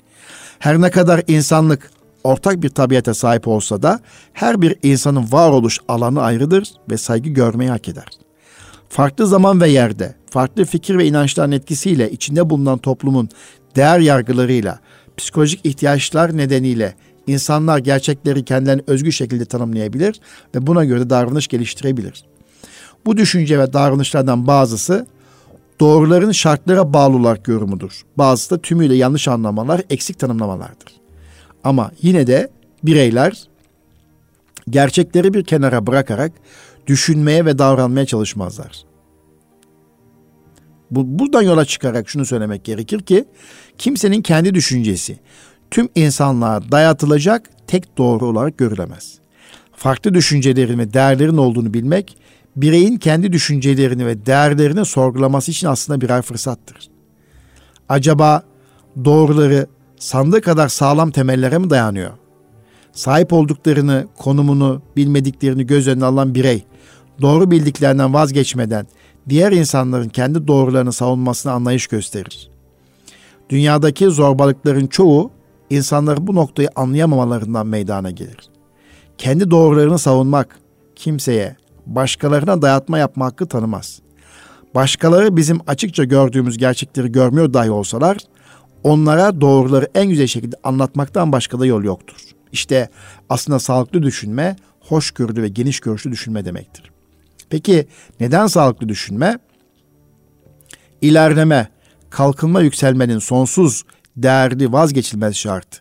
[0.59, 1.91] Her ne kadar insanlık
[2.25, 4.01] ortak bir tabiata sahip olsa da
[4.33, 8.07] her bir insanın varoluş alanı ayrıdır ve saygı görmeyi hak eder.
[8.89, 13.29] Farklı zaman ve yerde, farklı fikir ve inançların etkisiyle içinde bulunan toplumun
[13.77, 14.81] değer yargılarıyla,
[15.17, 16.95] psikolojik ihtiyaçlar nedeniyle
[17.27, 20.21] insanlar gerçekleri kendilerine özgü şekilde tanımlayabilir
[20.55, 22.25] ve buna göre davranış geliştirebilir.
[23.07, 25.07] Bu düşünce ve davranışlardan bazısı
[25.81, 28.03] doğruların şartlara bağlı olarak yorumudur.
[28.19, 30.95] Bazısı da tümüyle yanlış anlamalar, eksik tanımlamalardır.
[31.65, 32.51] Ama yine de
[32.83, 33.49] bireyler
[34.71, 36.33] gerçekleri bir kenara bırakarak
[36.87, 38.85] düşünmeye ve davranmaya çalışmazlar.
[40.91, 43.25] Bu, buradan yola çıkarak şunu söylemek gerekir ki
[43.79, 45.19] kimsenin kendi düşüncesi
[45.75, 49.19] tüm insanlığa dayatılacak tek doğru olarak görülemez.
[49.77, 52.17] Farklı düşüncelerin ve değerlerin olduğunu bilmek
[52.57, 56.89] bireyin kendi düşüncelerini ve değerlerini sorgulaması için aslında birer fırsattır.
[57.89, 58.43] Acaba
[59.05, 62.13] doğruları sandığı kadar sağlam temellere mi dayanıyor?
[62.93, 66.65] Sahip olduklarını, konumunu, bilmediklerini göz önüne alan birey
[67.21, 68.87] doğru bildiklerinden vazgeçmeden
[69.29, 72.51] diğer insanların kendi doğrularını savunmasına anlayış gösterir.
[73.51, 75.31] Dünyadaki zorbalıkların çoğu
[75.71, 78.37] insanların bu noktayı anlayamamalarından meydana gelir.
[79.19, 80.59] Kendi doğrularını savunmak
[80.97, 84.01] kimseye, başkalarına dayatma yapma hakkı tanımaz.
[84.75, 88.17] Başkaları bizim açıkça gördüğümüz gerçekleri görmüyor dahi olsalar,
[88.83, 92.17] onlara doğruları en güzel şekilde anlatmaktan başka da yol yoktur.
[92.53, 92.89] İşte
[93.29, 96.91] aslında sağlıklı düşünme, hoşgörülü ve geniş görüşlü düşünme demektir.
[97.51, 97.87] Peki
[98.21, 99.39] neden sağlıklı düşünme?
[101.01, 101.69] İlerleme,
[102.11, 103.85] kalkınma yükselmenin sonsuz,
[104.17, 105.79] değerli, vazgeçilmez şartı.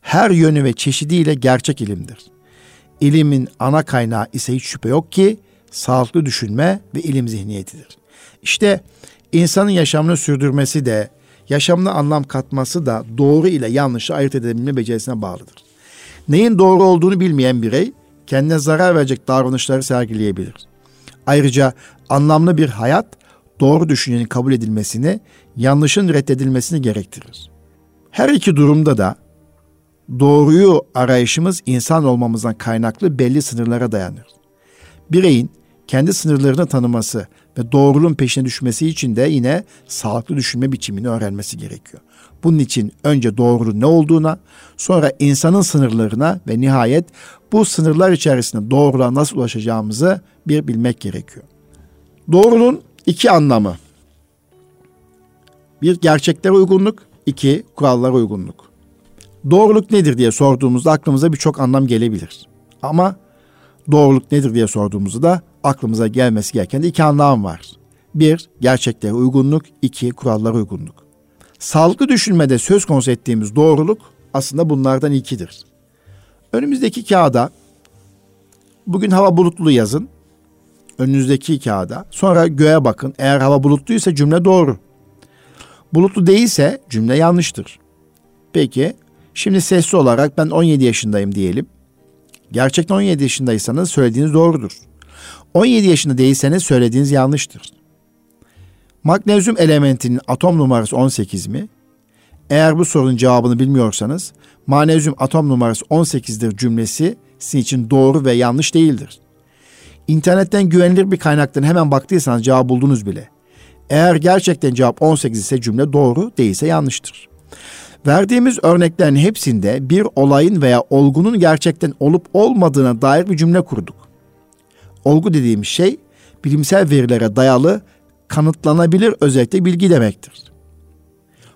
[0.00, 2.18] Her yönü ve çeşidiyle gerçek ilimdir.
[3.00, 5.38] İlimin ana kaynağı ise hiç şüphe yok ki
[5.70, 7.88] sağlıklı düşünme ve ilim zihniyetidir.
[8.42, 8.80] İşte
[9.32, 11.10] insanın yaşamını sürdürmesi de,
[11.48, 15.54] yaşamına anlam katması da doğru ile yanlışı ayırt edebilme becerisine bağlıdır.
[16.28, 17.92] Neyin doğru olduğunu bilmeyen birey
[18.26, 20.54] kendine zarar verecek davranışları sergileyebilir.
[21.26, 21.72] Ayrıca
[22.08, 23.06] anlamlı bir hayat
[23.60, 25.20] doğru düşüncenin kabul edilmesini,
[25.56, 27.47] yanlışın reddedilmesini gerektirir.
[28.18, 29.16] Her iki durumda da
[30.18, 34.26] doğruyu arayışımız insan olmamızdan kaynaklı belli sınırlara dayanır.
[35.12, 35.50] Bireyin
[35.86, 37.26] kendi sınırlarını tanıması
[37.58, 42.02] ve doğruluğun peşine düşmesi için de yine sağlıklı düşünme biçimini öğrenmesi gerekiyor.
[42.44, 44.38] Bunun için önce doğruluğun ne olduğuna,
[44.76, 47.04] sonra insanın sınırlarına ve nihayet
[47.52, 51.44] bu sınırlar içerisinde doğruluğa nasıl ulaşacağımızı bir bilmek gerekiyor.
[52.32, 53.76] Doğruluğun iki anlamı.
[55.82, 58.68] Bir gerçeklere uygunluk, iki kurallara uygunluk.
[59.50, 62.48] Doğruluk nedir diye sorduğumuzda aklımıza birçok anlam gelebilir.
[62.82, 63.16] Ama
[63.90, 67.60] doğruluk nedir diye sorduğumuzda da aklımıza gelmesi gereken de iki anlam var.
[68.14, 70.94] Bir, gerçeklere uygunluk, iki, kurallara uygunluk.
[71.58, 73.98] Sağlıklı düşünmede söz konusu ettiğimiz doğruluk
[74.34, 75.64] aslında bunlardan ikidir.
[76.52, 77.50] Önümüzdeki kağıda
[78.86, 80.08] bugün hava bulutlu yazın.
[80.98, 82.04] Önünüzdeki kağıda.
[82.10, 83.14] Sonra göğe bakın.
[83.18, 84.76] Eğer hava bulutluysa cümle doğru.
[85.94, 87.78] Bulutlu değilse cümle yanlıştır.
[88.52, 88.96] Peki
[89.34, 91.66] şimdi sesli olarak ben 17 yaşındayım diyelim.
[92.52, 94.72] Gerçekten 17 yaşındaysanız söylediğiniz doğrudur.
[95.54, 97.62] 17 yaşında değilseniz söylediğiniz yanlıştır.
[99.04, 101.68] Magnezyum elementinin atom numarası 18 mi?
[102.50, 104.32] Eğer bu sorunun cevabını bilmiyorsanız
[104.66, 109.20] magnezyum atom numarası 18'dir cümlesi sizin için doğru ve yanlış değildir.
[110.08, 113.28] İnternetten güvenilir bir kaynaktan hemen baktıysanız cevabı buldunuz bile.
[113.90, 117.28] Eğer gerçekten cevap 18 ise cümle doğru, değilse yanlıştır.
[118.06, 123.96] Verdiğimiz örneklerin hepsinde bir olayın veya olgunun gerçekten olup olmadığına dair bir cümle kurduk.
[125.04, 125.96] Olgu dediğimiz şey
[126.44, 127.82] bilimsel verilere dayalı
[128.28, 130.52] kanıtlanabilir özellikle bilgi demektir.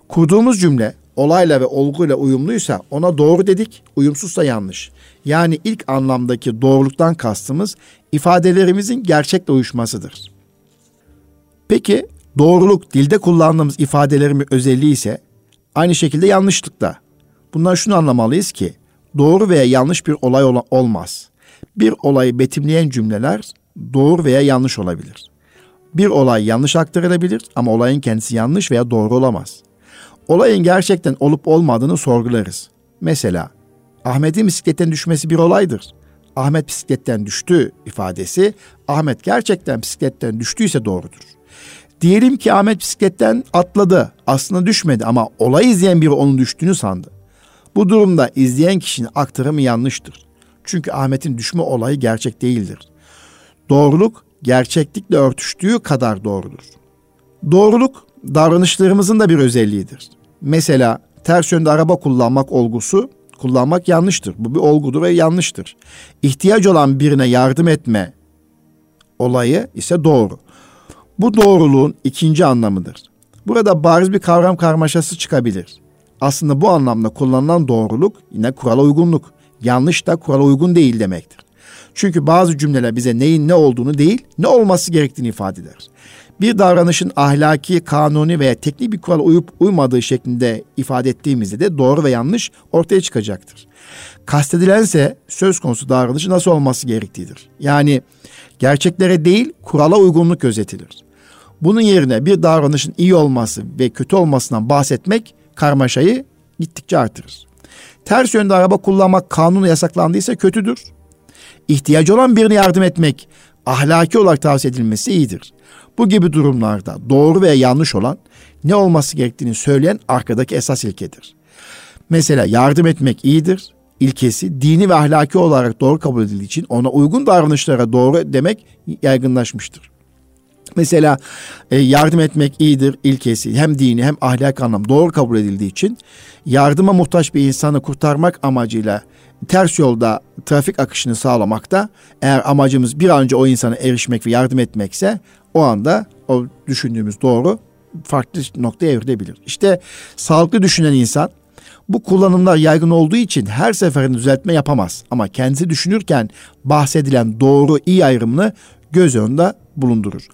[0.07, 4.91] Kurduğumuz cümle olayla ve olguyla uyumluysa ona doğru dedik, uyumsuzsa yanlış.
[5.25, 7.75] Yani ilk anlamdaki doğruluktan kastımız
[8.11, 10.31] ifadelerimizin gerçekle uyuşmasıdır.
[11.67, 15.21] Peki doğruluk dilde kullandığımız ifadelerin özelliği ise
[15.75, 16.97] aynı şekilde yanlışlık da.
[17.53, 18.73] Bundan şunu anlamalıyız ki
[19.17, 21.29] doğru veya yanlış bir olay ol- olmaz.
[21.75, 23.51] Bir olayı betimleyen cümleler
[23.93, 25.31] doğru veya yanlış olabilir.
[25.93, 29.59] Bir olay yanlış aktarılabilir ama olayın kendisi yanlış veya doğru olamaz.
[30.27, 32.69] Olayın gerçekten olup olmadığını sorgularız.
[33.01, 33.49] Mesela
[34.05, 35.85] Ahmet'in bisikletten düşmesi bir olaydır.
[36.35, 38.53] Ahmet bisikletten düştü ifadesi
[38.87, 41.19] Ahmet gerçekten bisikletten düştüyse doğrudur.
[42.03, 44.11] Diyelim ki Ahmet bisikletten atladı.
[44.27, 47.11] Aslında düşmedi ama olay izleyen biri onun düştüğünü sandı.
[47.75, 50.25] Bu durumda izleyen kişinin aktarımı yanlıştır.
[50.63, 52.79] Çünkü Ahmet'in düşme olayı gerçek değildir.
[53.69, 56.63] Doğruluk gerçeklikle örtüştüğü kadar doğrudur.
[57.51, 60.09] Doğruluk davranışlarımızın da bir özelliğidir.
[60.41, 64.35] Mesela ters yönde araba kullanmak olgusu kullanmak yanlıştır.
[64.37, 65.75] Bu bir olgudur ve yanlıştır.
[66.21, 68.13] İhtiyaç olan birine yardım etme
[69.19, 70.39] olayı ise doğru.
[71.23, 73.03] Bu doğruluğun ikinci anlamıdır.
[73.47, 75.75] Burada bariz bir kavram karmaşası çıkabilir.
[76.21, 79.31] Aslında bu anlamda kullanılan doğruluk yine kurala uygunluk.
[79.61, 81.39] Yanlış da kurala uygun değil demektir.
[81.93, 85.87] Çünkü bazı cümleler bize neyin ne olduğunu değil, ne olması gerektiğini ifade eder.
[86.41, 92.03] Bir davranışın ahlaki, kanuni veya teknik bir kurala uyup uymadığı şeklinde ifade ettiğimizde de doğru
[92.03, 93.67] ve yanlış ortaya çıkacaktır.
[94.25, 97.49] Kastedilense söz konusu davranışı nasıl olması gerektiğidir.
[97.59, 98.01] Yani
[98.59, 101.03] gerçeklere değil kurala uygunluk gözetilir.
[101.63, 106.25] Bunun yerine bir davranışın iyi olması ve kötü olmasından bahsetmek karmaşayı
[106.59, 107.47] gittikçe artırır.
[108.05, 110.83] Ters yönde araba kullanmak kanunu yasaklandıysa kötüdür.
[111.67, 113.27] İhtiyacı olan birine yardım etmek
[113.65, 115.53] ahlaki olarak tavsiye edilmesi iyidir.
[115.97, 118.17] Bu gibi durumlarda doğru veya yanlış olan
[118.63, 121.35] ne olması gerektiğini söyleyen arkadaki esas ilkedir.
[122.09, 127.25] Mesela yardım etmek iyidir ilkesi dini ve ahlaki olarak doğru kabul edildiği için ona uygun
[127.25, 128.65] davranışlara doğru demek
[129.03, 129.92] yaygınlaşmıştır.
[130.75, 131.17] Mesela
[131.71, 135.97] e, yardım etmek iyidir ilkesi hem dini hem ahlak anlam doğru kabul edildiği için
[136.45, 139.01] yardıma muhtaç bir insanı kurtarmak amacıyla
[139.47, 141.89] ters yolda trafik akışını sağlamakta
[142.21, 145.19] eğer amacımız bir an önce o insana erişmek ve yardım etmekse
[145.53, 147.59] o anda o düşündüğümüz doğru
[148.03, 149.37] farklı noktaya evrilebilir.
[149.45, 149.79] İşte
[150.15, 151.29] sağlıklı düşünen insan
[151.89, 155.03] bu kullanımlar yaygın olduğu için her seferinde düzeltme yapamaz.
[155.11, 156.29] Ama kendisi düşünürken
[156.63, 158.53] bahsedilen doğru iyi ayrımını
[158.91, 160.27] göz önünde bulundurur.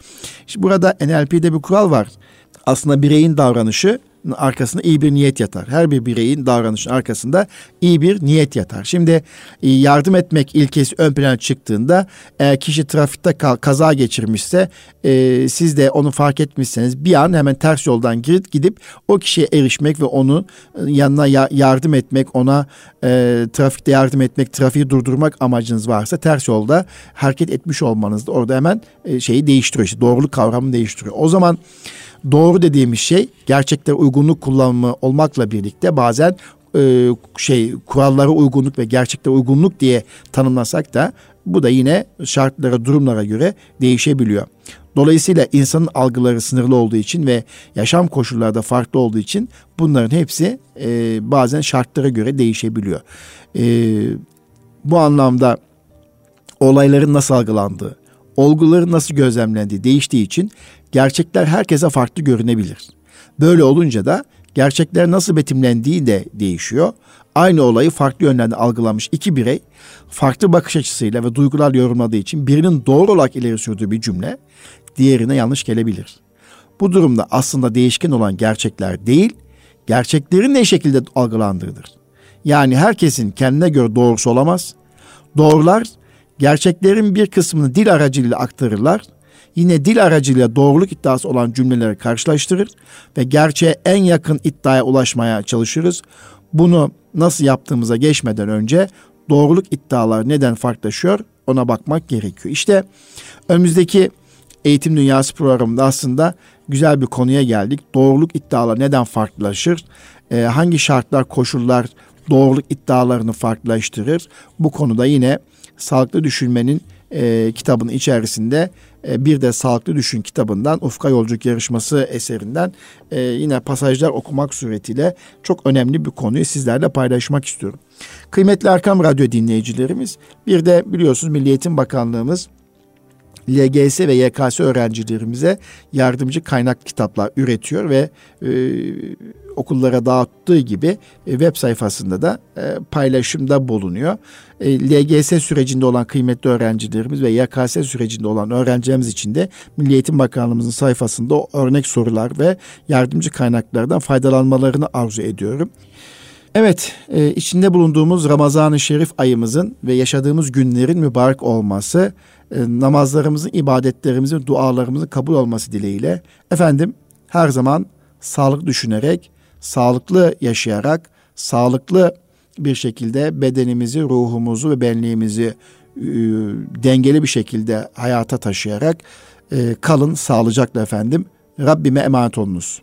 [0.48, 2.08] İşte burada NLP'de bir kural var.
[2.66, 4.00] Aslında bireyin davranışı
[4.38, 5.68] arkasında iyi bir niyet yatar.
[5.68, 7.48] Her bir bireyin davranışının arkasında
[7.82, 8.84] iyi bir niyet yatar.
[8.84, 9.24] Şimdi
[9.64, 12.08] e, yardım etmek ilkesi ön plana çıktığında
[12.40, 14.70] eğer kişi trafikte kaza geçirmişse
[15.04, 19.48] e, siz de onu fark etmişseniz bir an hemen ters yoldan girip gidip o kişiye
[19.54, 20.46] erişmek ve onu
[20.76, 22.66] e, yanına ya, yardım etmek, ona
[23.04, 23.08] e,
[23.54, 28.82] trafikte yardım etmek, trafiği durdurmak amacınız varsa ters yolda hareket etmiş olmanız da orada hemen
[29.06, 29.86] e, şeyi değiştiriyor.
[29.86, 31.16] İşte doğruluk kavramını değiştiriyor.
[31.18, 31.58] O zaman
[32.32, 36.36] doğru dediğimiz şey gerçekler uygunluk kullanımı olmakla birlikte bazen
[36.76, 41.14] e, şey kurallara uygunluk ve gerçekte uygunluk diye tanımlasak da
[41.46, 44.48] bu da yine şartlara, durumlara göre değişebiliyor.
[44.96, 47.44] Dolayısıyla insanın algıları sınırlı olduğu için ve
[47.76, 49.50] yaşam koşulları da farklı olduğu için
[49.80, 53.02] bunların hepsi e, bazen şartlara göre değişebiliyor.
[53.56, 53.64] E,
[54.84, 55.58] bu anlamda
[56.60, 57.96] olayların nasıl algılandığı,
[58.36, 60.52] olguların nasıl gözlemlendiği değiştiği için
[60.92, 62.90] gerçekler herkese farklı görünebilir.
[63.40, 64.24] Böyle olunca da
[64.54, 66.94] gerçekler nasıl betimlendiği de değişiyor.
[67.36, 69.60] Aynı olayı farklı yönlerde algılamış iki birey
[70.10, 74.38] farklı bakış açısıyla ve duygular yorumladığı için birinin doğru olarak ileri sürdüğü bir cümle
[74.96, 76.20] diğerine yanlış gelebilir.
[76.80, 79.34] Bu durumda aslında değişken olan gerçekler değil,
[79.88, 81.86] gerçeklerin ne şekilde algılandığıdır.
[82.46, 84.76] Yani herkesin kendine göre doğrusu olamaz.
[85.38, 85.84] Doğrular
[86.40, 89.02] gerçeklerin bir kısmını dil aracılığıyla aktarırlar
[89.56, 92.70] yine dil aracıyla doğruluk iddiası olan cümleleri karşılaştırır
[93.18, 96.02] ve gerçeğe en yakın iddiaya ulaşmaya çalışırız.
[96.54, 98.88] Bunu nasıl yaptığımıza geçmeden önce
[99.30, 102.54] doğruluk iddialar neden farklılaşıyor ona bakmak gerekiyor.
[102.54, 102.84] İşte
[103.50, 104.10] önümüzdeki
[104.66, 106.34] Eğitim Dünyası programında aslında
[106.70, 107.80] güzel bir konuya geldik.
[107.94, 109.86] Doğruluk iddialar neden farklılaşır?
[110.32, 111.86] Ee, hangi şartlar, koşullar
[112.30, 114.28] doğruluk iddialarını farklılaştırır?
[114.60, 115.40] Bu konuda yine
[115.78, 116.82] sağlıklı düşünmenin
[117.12, 118.70] e, kitabın içerisinde
[119.08, 122.74] bir de Sağlıklı Düşün kitabından Ufka Yolculuk Yarışması eserinden
[123.12, 127.80] e, yine pasajlar okumak suretiyle çok önemli bir konuyu sizlerle paylaşmak istiyorum.
[128.32, 132.48] Kıymetli Arkam Radyo dinleyicilerimiz bir de biliyorsunuz Milli Eğitim Bakanlığımız
[133.50, 135.60] LGS ve YKS öğrencilerimize
[135.94, 138.10] yardımcı kaynak kitaplar üretiyor ve
[138.42, 138.50] e,
[139.60, 140.98] okullara dağıttığı gibi
[141.28, 144.18] e, web sayfasında da e, paylaşımda bulunuyor.
[144.60, 150.20] E, LGS sürecinde olan kıymetli öğrencilerimiz ve YKS sürecinde olan öğrencilerimiz için de Milli Eğitim
[150.20, 152.58] Bakanlığımızın sayfasında örnek sorular ve
[152.88, 155.70] yardımcı kaynaklardan faydalanmalarını arzu ediyorum.
[156.56, 162.14] Evet, e, içinde bulunduğumuz Ramazan-ı Şerif ayımızın ve yaşadığımız günlerin mübarek olması,
[162.52, 166.94] e, namazlarımızın, ibadetlerimizin, dualarımızın kabul olması dileğiyle efendim
[167.28, 167.86] her zaman
[168.20, 172.16] sağlık düşünerek, sağlıklı yaşayarak, sağlıklı
[172.60, 175.54] bir şekilde bedenimizi, ruhumuzu ve benliğimizi
[175.98, 176.04] e,
[176.84, 178.98] dengeli bir şekilde hayata taşıyarak
[179.52, 181.26] e, kalın sağlıcakla efendim.
[181.60, 182.82] Rabbime emanet olunuz.